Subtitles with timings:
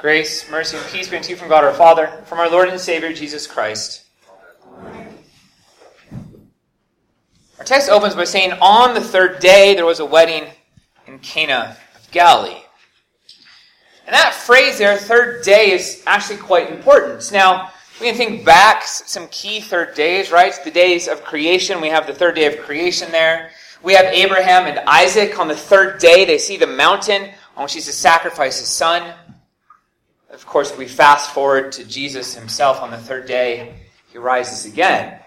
[0.00, 2.80] Grace, mercy, and peace be unto you from God our Father, from our Lord and
[2.80, 4.04] Savior Jesus Christ.
[7.58, 10.46] Our text opens by saying, On the third day there was a wedding
[11.06, 12.62] in Cana of Galilee.
[14.06, 17.30] And that phrase there, third day, is actually quite important.
[17.30, 17.70] Now,
[18.00, 20.58] we can think back some key third days, right?
[20.64, 21.78] The days of creation.
[21.78, 23.50] We have the third day of creation there.
[23.82, 26.24] We have Abraham and Isaac on the third day.
[26.24, 29.12] They see the mountain on which he's to sacrifice his son.
[30.32, 33.74] Of course, we fast forward to Jesus himself on the third day.
[34.12, 35.18] He rises again.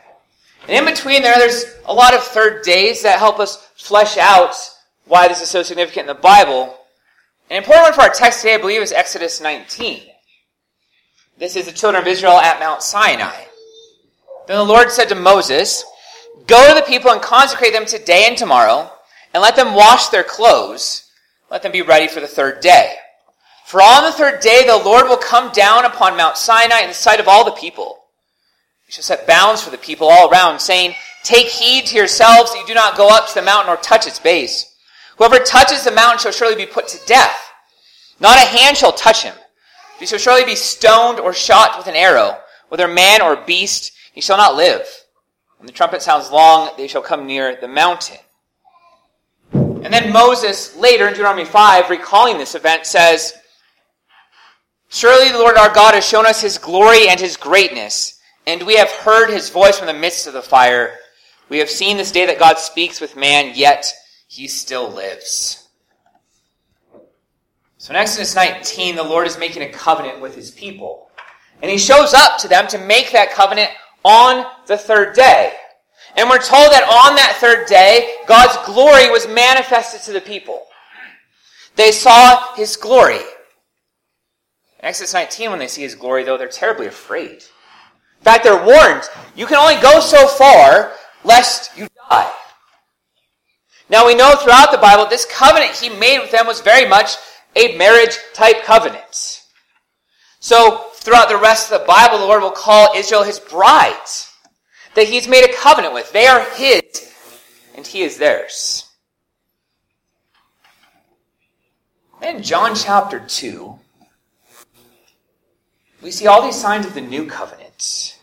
[0.68, 4.56] And in between there, there's a lot of third days that help us flesh out
[5.06, 6.78] why this is so significant in the Bible.
[7.50, 10.04] An important one for our text today, I believe, is Exodus 19.
[11.38, 13.44] This is the children of Israel at Mount Sinai.
[14.48, 15.84] Then the Lord said to Moses,
[16.48, 18.90] Go to the people and consecrate them today and tomorrow,
[19.34, 21.10] and let them wash their clothes.
[21.52, 22.96] Let them be ready for the third day.
[23.66, 26.94] For on the third day the Lord will come down upon Mount Sinai in the
[26.94, 28.00] sight of all the people.
[28.86, 32.60] He shall set bounds for the people all around, saying, Take heed to yourselves that
[32.60, 34.76] you do not go up to the mountain or touch its base.
[35.18, 37.52] Whoever touches the mountain shall surely be put to death.
[38.20, 39.36] Not a hand shall touch him.
[40.00, 42.38] He shall surely be stoned or shot with an arrow.
[42.70, 44.86] Whether man or beast, he shall not live.
[45.58, 48.18] When the trumpet sounds long, they shall come near the mountain.
[49.54, 53.34] And then Moses, later in Deuteronomy 5, recalling this event, says,
[54.94, 58.76] Surely the Lord our God has shown us his glory and his greatness, and we
[58.76, 60.94] have heard his voice from the midst of the fire.
[61.50, 63.92] We have seen this day that God speaks with man, yet
[64.28, 65.68] he still lives.
[67.80, 71.10] So in Exodus 19, the Lord is making a covenant with his people.
[71.64, 73.72] And he shows up to them to make that covenant
[74.04, 75.54] on the third day.
[76.16, 80.68] And we're told that on that third day, God's glory was manifested to the people.
[81.76, 83.22] They saw his glory.
[84.84, 87.32] In Exodus 19, when they see his glory, though, they're terribly afraid.
[87.32, 89.04] In fact, they're warned,
[89.34, 90.92] you can only go so far
[91.24, 92.30] lest you die.
[93.90, 97.16] Now we know throughout the Bible, this covenant he made with them was very much
[97.56, 99.46] a marriage type covenant.
[100.42, 103.96] So throughout the rest of the Bible, the Lord will call Israel his bride
[104.96, 106.12] that he's made a covenant with.
[106.12, 106.82] They are his,
[107.78, 108.90] and he is theirs.
[112.22, 113.80] In John chapter 2,
[116.04, 118.20] we see all these signs of the new covenant.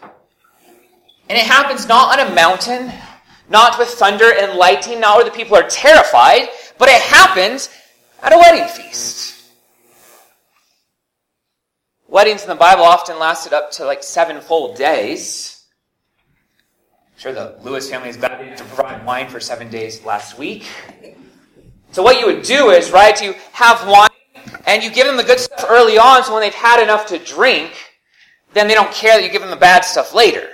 [1.28, 2.92] And it happens not on a mountain,
[3.48, 6.48] not with thunder and lightning, not where the people are terrified,
[6.78, 7.70] but it happens
[8.22, 9.50] at a wedding feast.
[12.06, 15.64] Weddings in the Bible often lasted up to like seven full days.
[17.14, 20.66] I'm sure the Lewis family is better to provide wine for seven days last week.
[21.92, 24.10] So what you would do is, right, you have wine
[24.66, 27.18] and you give them the good stuff early on, so when they've had enough to
[27.18, 27.72] drink,
[28.52, 30.48] then they don't care that you give them the bad stuff later.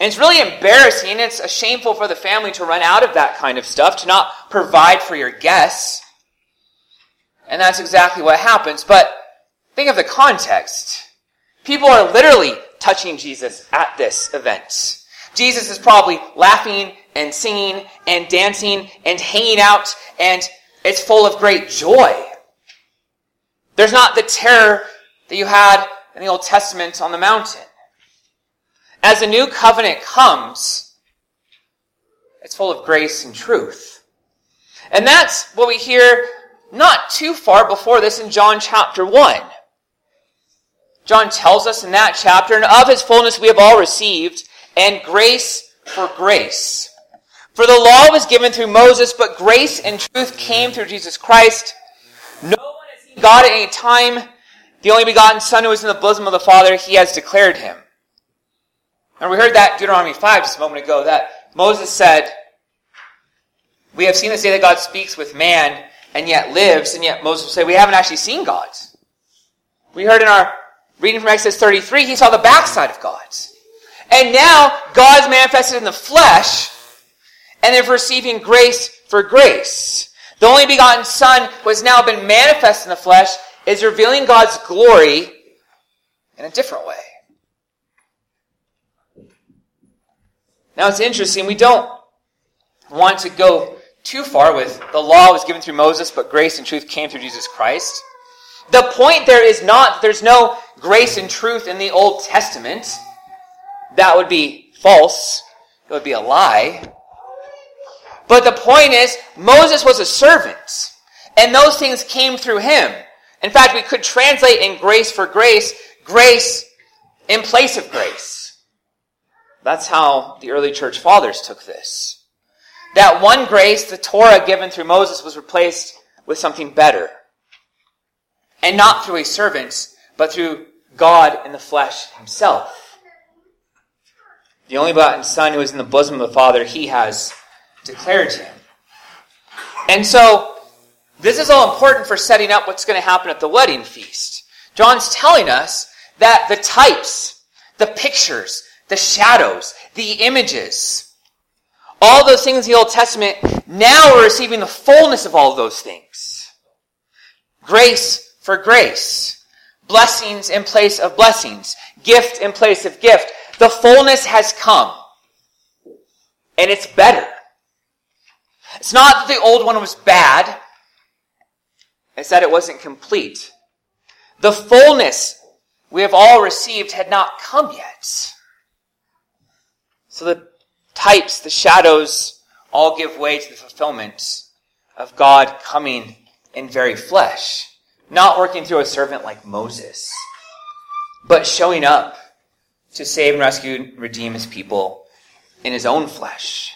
[0.00, 1.10] And it's really embarrassing.
[1.10, 4.06] and It's shameful for the family to run out of that kind of stuff, to
[4.06, 6.02] not provide for your guests.
[7.48, 8.84] And that's exactly what happens.
[8.84, 9.10] But
[9.74, 11.02] think of the context.
[11.64, 15.02] People are literally touching Jesus at this event.
[15.34, 20.42] Jesus is probably laughing and singing and dancing and hanging out, and
[20.84, 22.24] it's full of great joy.
[23.78, 24.82] There's not the terror
[25.28, 27.62] that you had in the Old Testament on the mountain.
[29.04, 30.96] As the new covenant comes,
[32.42, 34.02] it's full of grace and truth.
[34.90, 36.26] And that's what we hear
[36.72, 39.42] not too far before this in John chapter 1.
[41.04, 45.00] John tells us in that chapter, and of his fullness we have all received, and
[45.04, 46.92] grace for grace.
[47.54, 51.76] For the law was given through Moses, but grace and truth came through Jesus Christ.
[52.42, 52.56] No
[53.20, 54.28] God at any time,
[54.82, 57.56] the only begotten Son who is in the bosom of the Father, he has declared
[57.56, 57.76] him.
[59.20, 62.30] And we heard that Deuteronomy 5 just a moment ago, that Moses said,
[63.96, 65.84] We have seen this day that God speaks with man
[66.14, 68.68] and yet lives, and yet Moses say, We haven't actually seen God.
[69.94, 70.52] We heard in our
[71.00, 73.22] reading from Exodus 33, he saw the backside of God.
[74.10, 76.70] And now God's manifested in the flesh,
[77.62, 80.07] and they're receiving grace for grace.
[80.40, 83.28] The only begotten Son, who has now been manifest in the flesh,
[83.66, 85.30] is revealing God's glory
[86.36, 86.94] in a different way.
[90.76, 91.90] Now it's interesting, we don't
[92.90, 96.66] want to go too far with the law was given through Moses, but grace and
[96.66, 98.02] truth came through Jesus Christ.
[98.70, 102.86] The point there is not, there's no grace and truth in the Old Testament.
[103.96, 105.42] That would be false.
[105.88, 106.92] It would be a lie.
[108.28, 110.92] But the point is, Moses was a servant,
[111.36, 112.92] and those things came through him.
[113.42, 115.72] In fact, we could translate in grace for grace,
[116.04, 116.64] grace
[117.28, 118.62] in place of grace.
[119.64, 122.24] That's how the early church fathers took this.
[122.94, 125.94] That one grace, the Torah given through Moses, was replaced
[126.26, 127.10] with something better.
[128.62, 130.66] And not through a servant, but through
[130.96, 132.98] God in the flesh himself.
[134.68, 137.32] The only begotten Son who is in the bosom of the Father, he has
[137.88, 138.54] declared to him.
[139.88, 140.54] And so,
[141.20, 144.44] this is all important for setting up what's going to happen at the wedding feast.
[144.74, 147.42] John's telling us that the types,
[147.78, 151.12] the pictures, the shadows, the images,
[152.00, 153.36] all those things in the Old Testament,
[153.66, 156.52] now we're receiving the fullness of all of those things.
[157.64, 159.44] Grace for grace.
[159.88, 161.74] Blessings in place of blessings.
[162.04, 163.32] Gift in place of gift.
[163.58, 164.94] The fullness has come.
[166.56, 167.26] And it's better.
[168.76, 170.60] It's not that the old one was bad.
[172.16, 173.52] It's that it wasn't complete.
[174.40, 175.40] The fullness
[175.90, 178.32] we have all received had not come yet.
[180.08, 180.48] So the
[180.94, 182.42] types, the shadows,
[182.72, 184.44] all give way to the fulfillment
[184.96, 186.16] of God coming
[186.54, 187.66] in very flesh.
[188.10, 190.12] Not working through a servant like Moses,
[191.26, 192.16] but showing up
[192.94, 195.04] to save and rescue and redeem his people
[195.62, 196.74] in his own flesh.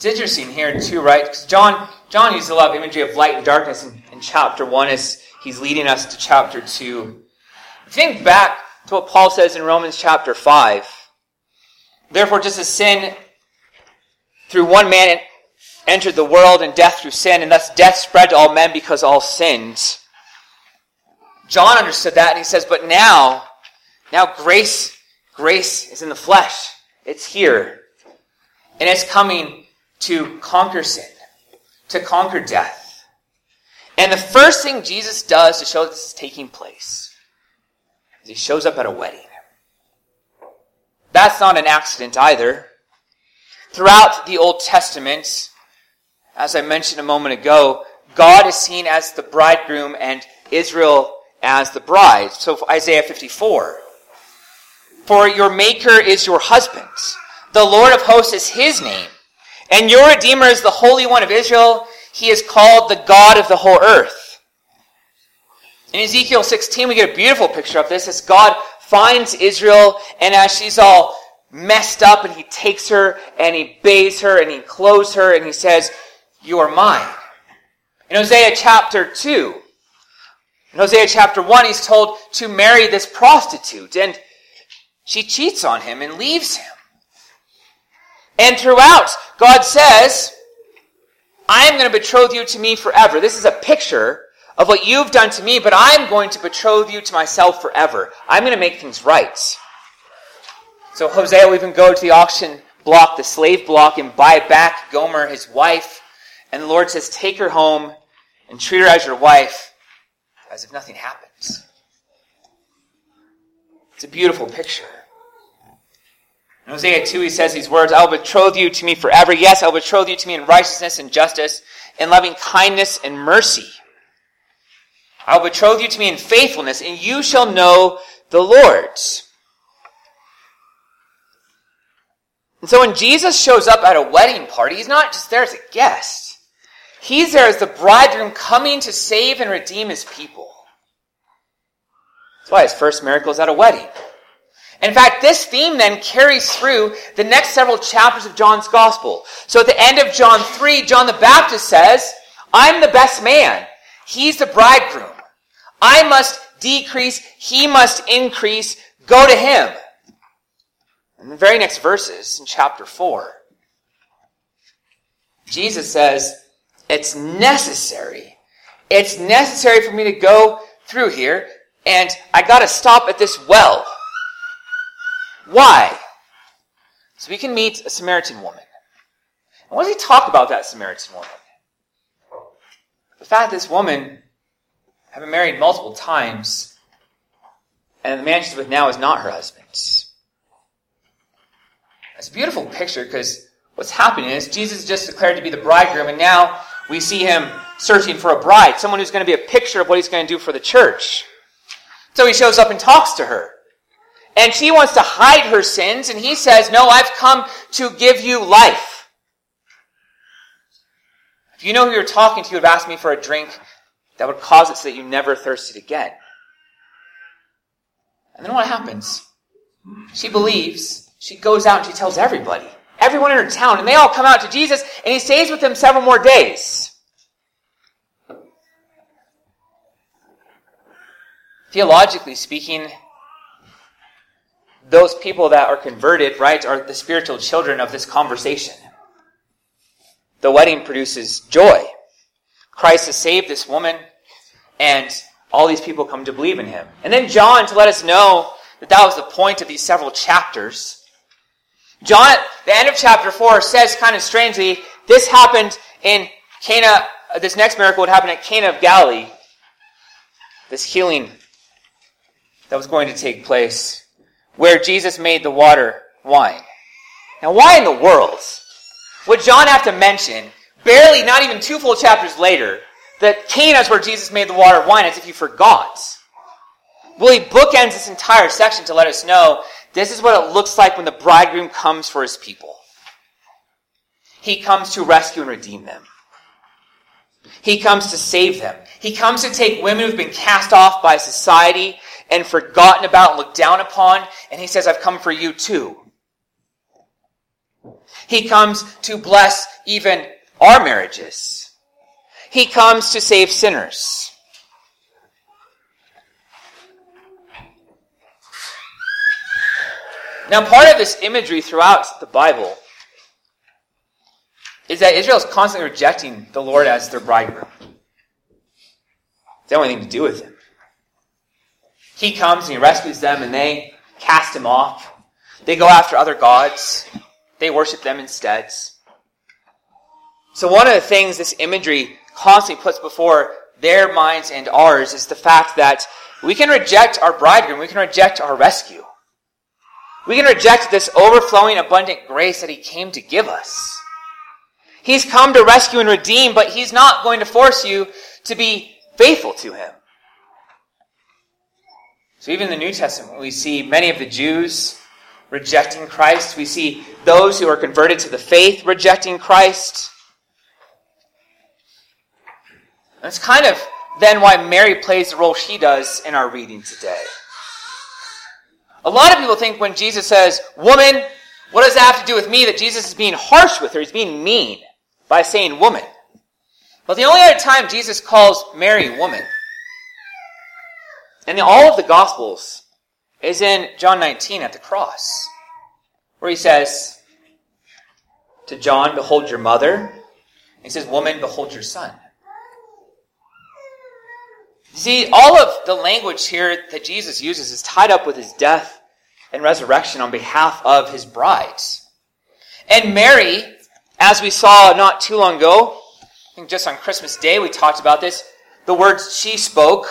[0.00, 1.24] It's interesting here too, right?
[1.24, 4.64] Because John, John uses a lot of imagery of light and darkness in, in chapter
[4.64, 7.24] one as he's leading us to chapter two.
[7.90, 10.88] Think back to what Paul says in Romans chapter five.
[12.10, 13.14] Therefore, just as sin
[14.48, 15.18] through one man
[15.86, 19.02] entered the world and death through sin, and thus death spread to all men because
[19.02, 19.98] all sinned.
[21.46, 23.42] John understood that and he says, but now,
[24.14, 24.96] now grace,
[25.34, 26.70] grace is in the flesh.
[27.04, 27.80] It's here.
[28.80, 29.66] And it's coming
[30.00, 31.04] to conquer sin,
[31.88, 33.04] to conquer death.
[33.96, 37.14] And the first thing Jesus does to show this is taking place
[38.22, 39.20] is he shows up at a wedding.
[41.12, 42.66] That's not an accident either.
[43.72, 45.50] Throughout the Old Testament,
[46.36, 51.70] as I mentioned a moment ago, God is seen as the bridegroom and Israel as
[51.70, 52.32] the bride.
[52.32, 53.78] So Isaiah 54.
[55.04, 56.88] For your maker is your husband.
[57.52, 59.08] The Lord of hosts is his name.
[59.70, 61.86] And your Redeemer is the Holy One of Israel.
[62.12, 64.40] He is called the God of the whole earth.
[65.92, 70.34] In Ezekiel 16, we get a beautiful picture of this as God finds Israel, and
[70.34, 71.16] as she's all
[71.50, 75.44] messed up, and he takes her, and he bathes her, and he clothes her, and
[75.44, 75.90] he says,
[76.42, 77.08] You are mine.
[78.08, 79.54] In Hosea chapter 2,
[80.72, 84.18] in Hosea chapter 1, he's told to marry this prostitute, and
[85.04, 86.72] she cheats on him and leaves him.
[88.40, 90.34] And throughout, God says,
[91.46, 93.20] I am going to betroth you to me forever.
[93.20, 94.24] This is a picture
[94.56, 98.12] of what you've done to me, but I'm going to betroth you to myself forever.
[98.26, 99.36] I'm going to make things right.
[100.94, 104.90] So Hosea will even go to the auction block, the slave block, and buy back
[104.90, 106.00] Gomer, his wife.
[106.50, 107.92] And the Lord says, take her home
[108.48, 109.72] and treat her as your wife
[110.50, 111.62] as if nothing happens.
[113.94, 114.99] It's a beautiful picture.
[116.70, 119.32] In Hosea 2, he says these words, I will betroth you to me forever.
[119.32, 121.62] Yes, I will betroth you to me in righteousness and justice,
[121.98, 123.66] in loving kindness and mercy.
[125.26, 127.98] I will betroth you to me in faithfulness, and you shall know
[128.30, 128.86] the Lord.
[132.60, 135.52] And so when Jesus shows up at a wedding party, he's not just there as
[135.52, 136.38] a guest.
[137.02, 140.48] He's there as the bridegroom coming to save and redeem his people.
[142.42, 143.88] That's why his first miracle is at a wedding.
[144.82, 149.24] In fact, this theme then carries through the next several chapters of John's gospel.
[149.46, 152.12] So at the end of John 3, John the Baptist says,
[152.52, 153.66] I'm the best man.
[154.06, 155.12] He's the bridegroom.
[155.82, 157.18] I must decrease.
[157.38, 158.76] He must increase.
[159.06, 159.68] Go to him.
[161.20, 163.30] In the very next verses, in chapter 4,
[165.46, 166.44] Jesus says,
[166.88, 168.38] It's necessary.
[168.88, 171.48] It's necessary for me to go through here,
[171.84, 173.84] and I gotta stop at this well.
[175.50, 175.96] Why?
[177.16, 178.62] So we can meet a Samaritan woman.
[179.68, 181.28] And what does he talk about that Samaritan woman?
[183.18, 184.18] The fact that this woman
[185.10, 186.78] had been married multiple times,
[188.04, 189.66] and the man she's with now is not her husband.
[189.72, 190.10] It's
[192.28, 196.18] a beautiful picture because what's happening is Jesus just declared to be the bridegroom, and
[196.18, 199.80] now we see him searching for a bride, someone who's going to be a picture
[199.80, 201.24] of what he's going to do for the church.
[202.14, 203.49] So he shows up and talks to her.
[204.40, 208.22] And she wants to hide her sins, and he says, No, I've come to give
[208.22, 209.10] you life.
[211.58, 213.50] If you know who you're talking to, you would have asked me for a drink
[214.16, 216.12] that would cause it so that you never thirsted again.
[218.34, 219.26] And then what happens?
[220.14, 221.10] She believes.
[221.18, 222.66] She goes out and she tells everybody.
[222.98, 223.78] Everyone in her town.
[223.78, 226.96] And they all come out to Jesus and he stays with them several more days.
[231.72, 232.88] Theologically speaking,
[234.90, 238.74] those people that are converted, right, are the spiritual children of this conversation.
[240.40, 241.84] The wedding produces joy.
[242.72, 243.96] Christ has saved this woman,
[244.78, 245.10] and
[245.52, 246.86] all these people come to believe in him.
[247.04, 250.10] And then John, to let us know that that was the point of these several
[250.10, 251.04] chapters.
[252.02, 256.28] John, the end of chapter 4, says kind of strangely, this happened in
[256.62, 257.06] Cana,
[257.40, 259.26] this next miracle would happen at Cana of Galilee.
[260.70, 261.30] This healing
[262.70, 264.06] that was going to take place
[264.56, 266.60] where Jesus made the water wine.
[267.42, 268.38] Now, why in the world
[269.26, 270.44] would John have to mention,
[270.84, 272.80] barely, not even two full chapters later,
[273.20, 275.98] that Cana is where Jesus made the water wine as if he forgot?
[277.18, 280.78] Well, he bookends this entire section to let us know this is what it looks
[280.78, 282.76] like when the bridegroom comes for his people.
[284.40, 286.02] He comes to rescue and redeem them.
[287.62, 288.76] He comes to save them.
[289.00, 291.98] He comes to take women who've been cast off by society
[292.30, 295.96] and forgotten about and looked down upon, and he says, I've come for you too.
[298.26, 300.26] He comes to bless even
[300.60, 301.70] our marriages.
[302.50, 304.32] He comes to save sinners.
[310.50, 312.76] Now, part of this imagery throughout the Bible
[314.88, 317.68] is that Israel is constantly rejecting the Lord as their bridegroom.
[317.80, 320.52] It's the only thing to do with him.
[322.20, 325.10] He comes and he rescues them and they cast him off.
[325.64, 327.08] They go after other gods.
[327.58, 328.70] They worship them instead.
[330.52, 335.24] So one of the things this imagery constantly puts before their minds and ours is
[335.24, 336.06] the fact that
[336.42, 337.78] we can reject our bridegroom.
[337.78, 339.02] We can reject our rescue.
[340.26, 343.98] We can reject this overflowing abundant grace that he came to give us.
[345.02, 348.08] He's come to rescue and redeem, but he's not going to force you
[348.44, 349.90] to be faithful to him.
[352.40, 354.98] So even in the New Testament, we see many of the Jews
[355.50, 356.56] rejecting Christ.
[356.56, 360.10] We see those who are converted to the faith rejecting Christ.
[363.20, 363.78] That's kind of
[364.20, 367.22] then why Mary plays the role she does in our reading today.
[369.04, 371.22] A lot of people think when Jesus says, Woman,
[371.72, 372.64] what does that have to do with me?
[372.64, 374.00] That Jesus is being harsh with her.
[374.00, 374.78] He's being mean
[375.28, 376.04] by saying woman.
[377.06, 379.42] But the only other time Jesus calls Mary woman,
[381.46, 382.82] in all of the Gospels,
[383.42, 385.48] is in John 19 at the cross,
[386.38, 387.20] where he says
[388.66, 390.12] to John, Behold your mother.
[390.82, 392.12] He says, Woman, behold your son.
[394.92, 399.00] See, all of the language here that Jesus uses is tied up with his death
[399.52, 402.06] and resurrection on behalf of his brides.
[402.88, 403.62] And Mary,
[404.18, 408.00] as we saw not too long ago, I think just on Christmas Day we talked
[408.00, 408.44] about this,
[408.86, 410.06] the words she spoke,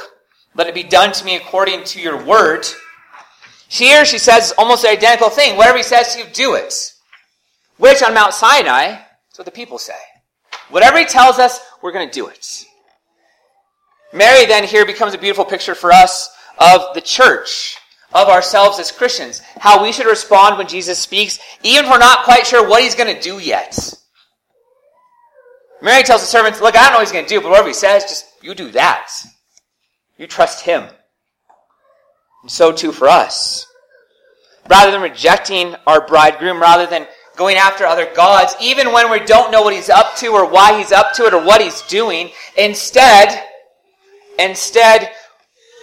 [0.60, 2.68] let it be done to me according to your word.
[3.70, 5.56] Here she says almost the identical thing.
[5.56, 6.94] Whatever he says to you, do it.
[7.78, 9.94] Which on Mount Sinai, that's what the people say.
[10.68, 12.66] Whatever he tells us, we're going to do it.
[14.12, 17.78] Mary then here becomes a beautiful picture for us of the church,
[18.12, 22.26] of ourselves as Christians, how we should respond when Jesus speaks, even if we're not
[22.26, 23.94] quite sure what he's going to do yet.
[25.82, 27.70] Mary tells the servants, look, I don't know what he's going to do, but whatever
[27.70, 29.10] he says, just you do that.
[30.20, 30.84] You trust him.
[32.44, 33.66] And so too for us.
[34.70, 39.52] Rather than rejecting our bridegroom, rather than going after other gods, even when we don't
[39.52, 42.30] know what he's up to or why he's up to it or what he's doing,
[42.56, 43.44] instead,
[44.40, 45.12] Instead,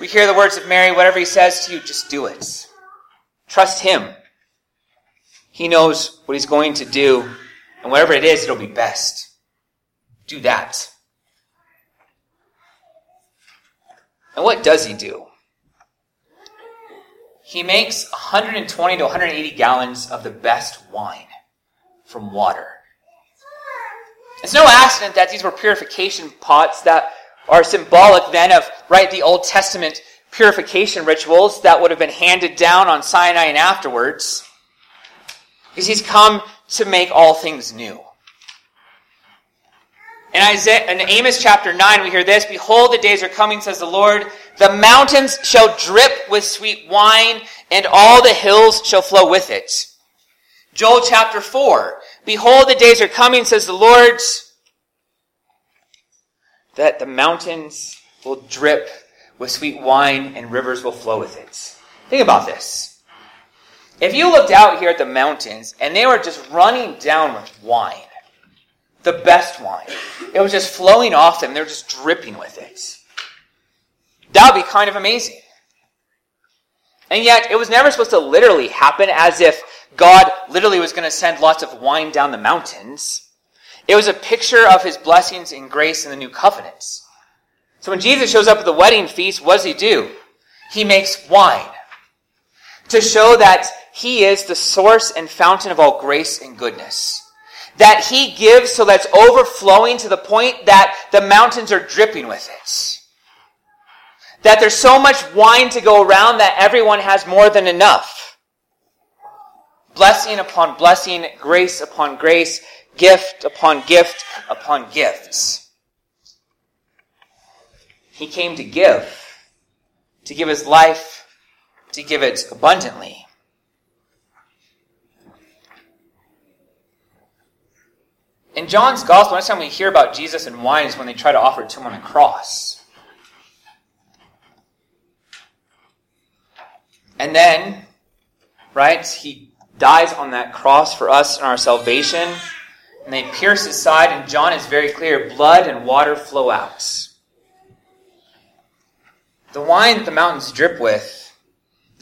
[0.00, 2.66] we hear the words of Mary whatever he says to you, just do it.
[3.46, 4.08] Trust him.
[5.50, 7.28] He knows what he's going to do,
[7.82, 9.28] and whatever it is, it'll be best.
[10.26, 10.90] Do that.
[14.36, 15.26] And what does he do?
[17.42, 21.26] He makes 120 to 180 gallons of the best wine
[22.04, 22.66] from water.
[24.42, 27.12] It's no accident that these were purification pots that
[27.48, 32.56] are symbolic then of, right, the Old Testament purification rituals that would have been handed
[32.56, 34.46] down on Sinai and afterwards.
[35.70, 38.00] Because he's come to make all things new.
[40.36, 43.78] In, Isaiah, in Amos chapter 9, we hear this Behold, the days are coming, says
[43.78, 44.26] the Lord.
[44.58, 47.40] The mountains shall drip with sweet wine,
[47.70, 49.86] and all the hills shall flow with it.
[50.74, 52.00] Joel chapter 4.
[52.26, 54.20] Behold, the days are coming, says the Lord
[56.74, 58.90] that the mountains will drip
[59.38, 61.78] with sweet wine and rivers will flow with it.
[62.10, 63.00] Think about this.
[64.02, 67.58] If you looked out here at the mountains and they were just running down with
[67.62, 68.05] wine,
[69.06, 69.86] the best wine,
[70.34, 72.98] it was just flowing off them, they were just dripping with it.
[74.32, 75.38] That would be kind of amazing.
[77.10, 79.62] And yet, it was never supposed to literally happen as if
[79.96, 83.28] God literally was going to send lots of wine down the mountains.
[83.88, 87.06] It was a picture of his blessings and grace in the new covenants.
[87.80, 90.10] So when Jesus shows up at the wedding feast, what does he do?
[90.72, 91.68] He makes wine
[92.88, 97.22] to show that he is the source and fountain of all grace and goodness.
[97.78, 102.48] That he gives so that's overflowing to the point that the mountains are dripping with
[102.50, 103.00] it.
[104.42, 108.38] That there's so much wine to go around that everyone has more than enough.
[109.94, 112.62] Blessing upon blessing, grace upon grace,
[112.96, 115.70] gift upon gift upon gifts.
[118.10, 119.36] He came to give,
[120.24, 121.26] to give his life,
[121.92, 123.25] to give it abundantly.
[128.56, 131.12] In John's gospel, the next time we hear about Jesus and wine is when they
[131.12, 132.82] try to offer it to him on a cross.
[137.18, 137.84] And then,
[138.72, 142.32] right, he dies on that cross for us and our salvation.
[143.04, 147.08] And they pierce his side, and John is very clear blood and water flow out.
[149.52, 151.30] The wine that the mountains drip with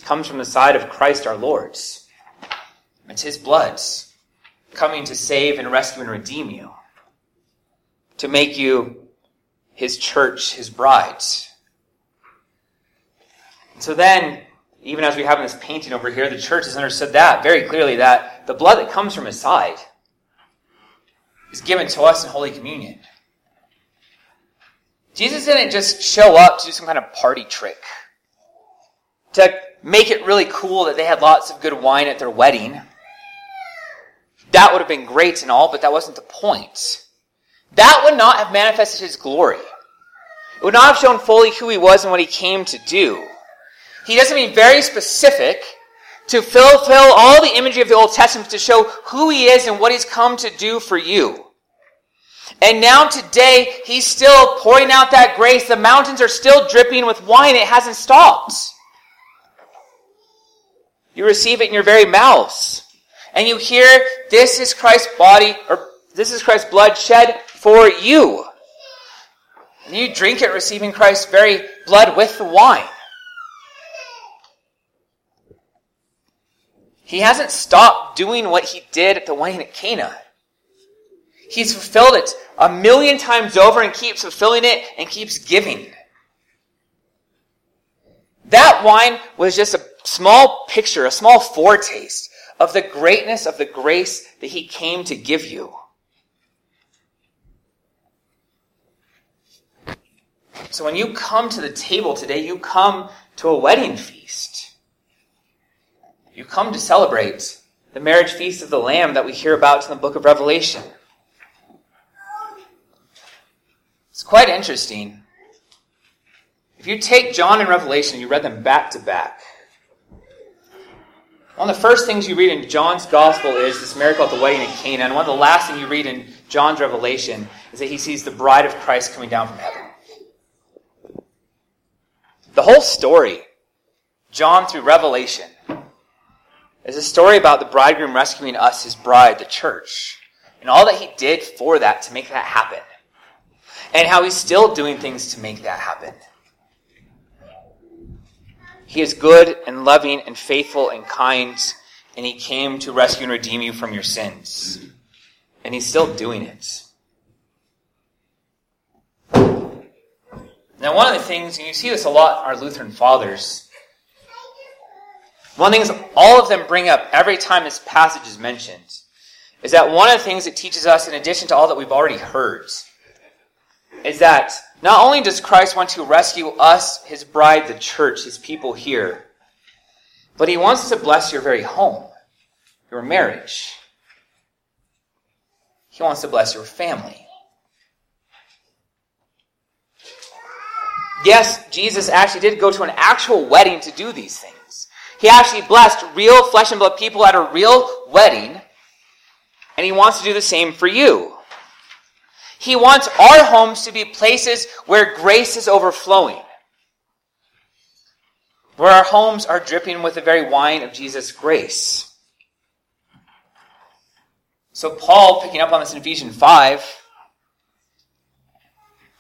[0.03, 1.77] comes from the side of Christ our Lord.
[3.09, 3.81] It's his blood
[4.75, 6.71] coming to save and rescue and redeem you,
[8.19, 9.09] to make you
[9.73, 11.23] his church, his bride.
[13.73, 14.43] And so then,
[14.83, 17.63] even as we have in this painting over here, the church has understood that very
[17.69, 19.77] clearly that the blood that comes from his side
[21.53, 23.01] is given to us in Holy Communion.
[25.15, 27.81] Jesus didn't just show up to do some kind of party trick,
[29.33, 29.53] to
[29.83, 32.81] make it really cool that they had lots of good wine at their wedding.
[34.55, 37.05] That would have been great and all, but that wasn't the point.
[37.75, 39.57] That would not have manifested his glory.
[39.57, 43.27] It would not have shown fully who he was and what he came to do.
[44.07, 45.61] He doesn't mean very specific
[46.29, 49.81] to fulfill all the imagery of the Old Testament to show who he is and
[49.81, 51.47] what he's come to do for you.
[52.63, 55.67] And now today, he's still pouring out that grace.
[55.67, 57.57] The mountains are still dripping with wine.
[57.57, 58.55] It hasn't stopped.
[61.17, 62.84] You receive it in your very mouths.
[63.35, 63.87] And you hear,
[64.31, 68.45] this is Christ's body, or this is Christ's blood shed for you.
[69.87, 72.87] And you drink it, receiving Christ's very blood with the wine.
[77.03, 80.17] He hasn't stopped doing what he did at the wedding at Cana.
[81.51, 85.93] He's fulfilled it a million times over and keeps fulfilling it and keeps giving.
[88.47, 93.65] That wine was just a small picture, a small foretaste of the greatness of the
[93.65, 95.75] grace that he came to give you.
[100.71, 104.73] So when you come to the table today, you come to a wedding feast.
[106.35, 107.61] You come to celebrate
[107.93, 110.83] the marriage feast of the Lamb that we hear about in the book of Revelation.
[114.11, 115.23] It's quite interesting.
[116.79, 119.41] If you take John and Revelation, you read them back to back.
[121.57, 124.41] One of the first things you read in John's gospel is this miracle at the
[124.41, 125.05] wedding at Cana.
[125.05, 128.25] And one of the last things you read in John's revelation is that he sees
[128.25, 129.83] the bride of Christ coming down from heaven.
[132.55, 133.41] The whole story,
[134.33, 135.49] John through Revelation,
[136.85, 140.19] is a story about the bridegroom rescuing us, his bride, the church,
[140.61, 142.81] and all that he did for that to make that happen
[143.93, 146.15] and how he's still doing things to make that happen.
[148.95, 151.59] He is good and loving and faithful and kind,
[152.17, 154.87] and he came to rescue and redeem you from your sins.
[155.65, 156.85] And he's still doing it.
[159.33, 163.69] Now, one of the things, and you see this a lot our Lutheran fathers,
[165.57, 169.01] one of the things all of them bring up every time this passage is mentioned
[169.65, 171.91] is that one of the things it teaches us, in addition to all that we've
[171.91, 172.71] already heard,
[174.05, 174.53] is that
[174.85, 179.25] not only does Christ want to rescue us, his bride, the church, his people here,
[180.37, 182.05] but he wants to bless your very home,
[182.91, 183.73] your marriage.
[185.89, 187.27] He wants to bless your family.
[191.25, 194.89] Yes, Jesus actually did go to an actual wedding to do these things.
[195.19, 198.61] He actually blessed real flesh and blood people at a real wedding,
[199.79, 201.34] and he wants to do the same for you.
[202.65, 206.41] He wants our homes to be places where grace is overflowing.
[208.79, 212.11] Where our homes are dripping with the very wine of Jesus' grace.
[214.73, 216.83] So, Paul, picking up on this in Ephesians 5,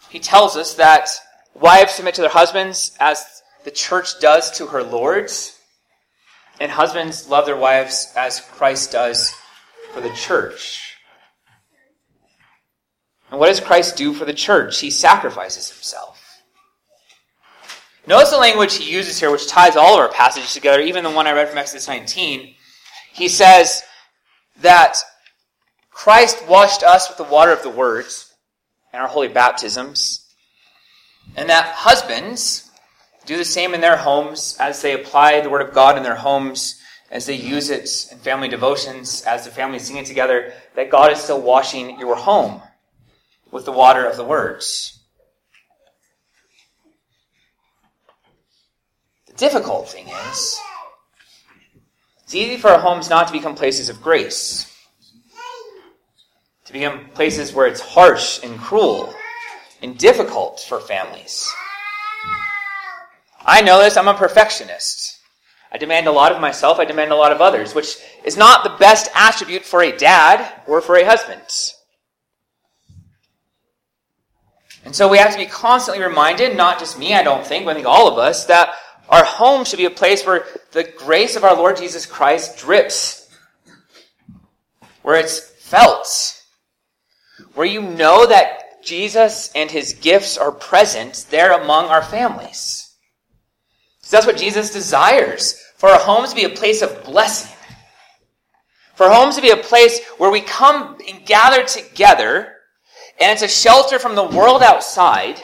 [0.09, 1.11] he tells us that
[1.52, 5.54] wives submit to their husbands as the church does to her lords,
[6.61, 9.35] and husbands love their wives as Christ does
[9.92, 10.83] for the church.
[13.30, 14.78] And what does Christ do for the church?
[14.80, 16.20] He sacrifices himself.
[18.06, 21.10] Notice the language he uses here, which ties all of our passages together, even the
[21.10, 22.54] one I read from Exodus 19.
[23.12, 23.82] He says
[24.60, 24.98] that
[25.90, 28.34] Christ washed us with the water of the words
[28.92, 30.26] and our holy baptisms,
[31.34, 32.70] and that husbands
[33.24, 36.14] do the same in their homes as they apply the word of God in their
[36.14, 40.90] homes, as they use it in family devotions, as the family sing it together, that
[40.90, 42.60] God is still washing your home
[43.54, 44.98] with the water of the words.
[49.28, 50.60] The difficult thing is,
[52.24, 54.70] it's easy for our homes not to become places of grace
[56.64, 59.14] to become places where it's harsh and cruel
[59.82, 61.48] and difficult for families.
[63.44, 65.20] I know this, I'm a perfectionist.
[65.70, 68.64] I demand a lot of myself, I demand a lot of others, which is not
[68.64, 71.73] the best attribute for a dad or for a husband.
[74.84, 77.72] And so we have to be constantly reminded, not just me, I don't think, but
[77.72, 78.74] I think all of us, that
[79.08, 83.28] our home should be a place where the grace of our Lord Jesus Christ drips,
[85.02, 86.42] where it's felt,
[87.54, 92.94] where you know that Jesus and his gifts are present there among our families.
[94.02, 97.56] So that's what Jesus desires for our homes to be a place of blessing.
[98.94, 102.53] For homes to be a place where we come and gather together,
[103.20, 105.42] and it's a shelter from the world outside,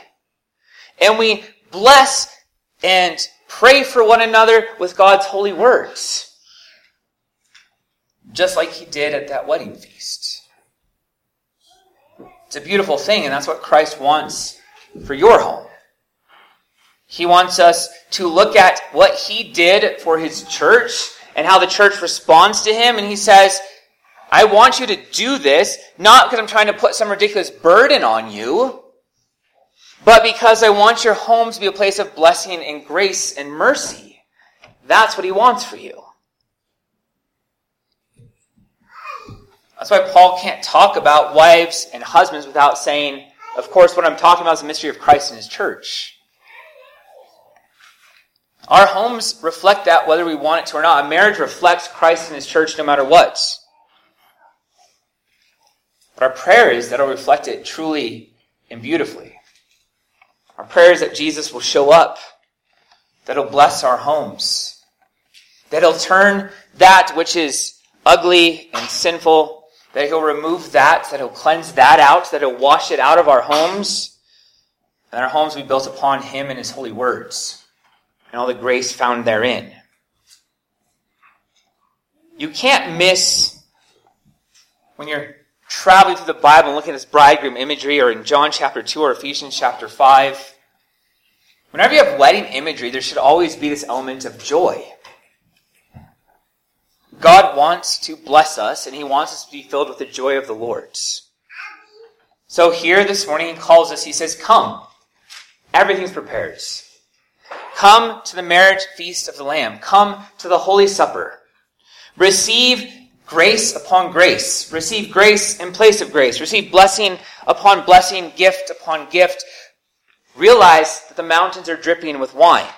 [1.01, 2.35] and we bless
[2.83, 6.37] and pray for one another with God's holy words.
[8.33, 10.43] Just like he did at that wedding feast.
[12.47, 14.59] It's a beautiful thing, and that's what Christ wants
[15.05, 15.67] for your home.
[17.07, 21.67] He wants us to look at what he did for his church and how the
[21.67, 23.61] church responds to him, and he says,
[24.31, 28.05] I want you to do this, not because I'm trying to put some ridiculous burden
[28.05, 28.85] on you,
[30.05, 33.51] but because I want your home to be a place of blessing and grace and
[33.51, 34.23] mercy.
[34.87, 36.01] That's what he wants for you.
[39.79, 43.25] That's why Paul can't talk about wives and husbands without saying,
[43.57, 46.19] of course, what I'm talking about is the mystery of Christ and his church.
[48.69, 51.07] Our homes reflect that whether we want it to or not.
[51.07, 53.41] A marriage reflects Christ and his church no matter what.
[56.21, 58.33] But our prayer is that it'll reflect it truly
[58.71, 59.35] and beautifully.
[60.57, 62.19] Our prayer is that Jesus will show up,
[63.25, 64.85] that he'll bless our homes,
[65.71, 69.61] that he'll turn that which is ugly and sinful
[69.93, 73.29] that He'll remove that, that He'll cleanse that out, that He'll wash it out of
[73.29, 74.19] our homes,
[75.13, 77.65] and our homes will be built upon Him and His holy words,
[78.31, 79.73] and all the grace found therein.
[82.39, 83.63] You can't miss
[84.97, 85.37] when you're
[85.71, 89.01] traveling through the Bible and looking at this bridegroom imagery, or in John chapter 2
[89.01, 90.55] or Ephesians chapter 5.
[91.71, 94.85] Whenever you have wedding imagery, there should always be this element of joy.
[97.21, 100.37] God wants to bless us, and He wants us to be filled with the joy
[100.37, 100.99] of the Lord.
[102.49, 104.83] So here this morning, He calls us, He says, Come.
[105.73, 106.59] Everything's prepared.
[107.77, 109.79] Come to the marriage feast of the Lamb.
[109.79, 111.39] Come to the Holy Supper.
[112.17, 112.93] Receive
[113.31, 114.71] grace upon grace.
[114.71, 116.41] Receive grace in place of grace.
[116.41, 117.17] Receive blessing
[117.47, 119.45] upon blessing, gift upon gift.
[120.37, 122.69] Realize that the mountains are dripping with wine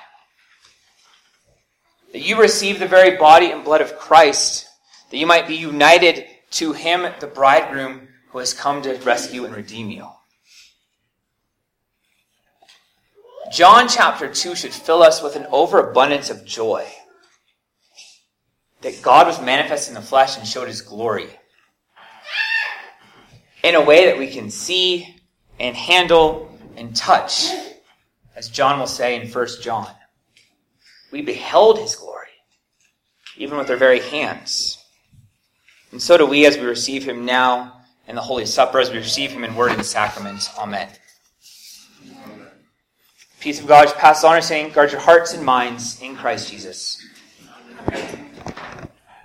[2.13, 4.69] that you receive the very body and blood of Christ,
[5.11, 9.55] that you might be united to him, the bridegroom, who has come to rescue and
[9.55, 10.07] redeem you.
[13.51, 16.91] John chapter 2 should fill us with an overabundance of joy
[18.83, 21.29] that God was manifest in the flesh and showed his glory
[23.63, 25.21] in a way that we can see
[25.59, 27.51] and handle and touch,
[28.35, 29.89] as John will say in 1 John.
[31.11, 32.29] We beheld his glory,
[33.37, 34.79] even with our very hands.
[35.93, 38.97] And so do we as we receive him now in the Holy Supper, as we
[38.97, 40.51] receive him in word and sacrament.
[40.59, 40.89] Amen.
[43.41, 47.05] Peace of God, which passes all understanding, guard your hearts and minds in Christ Jesus.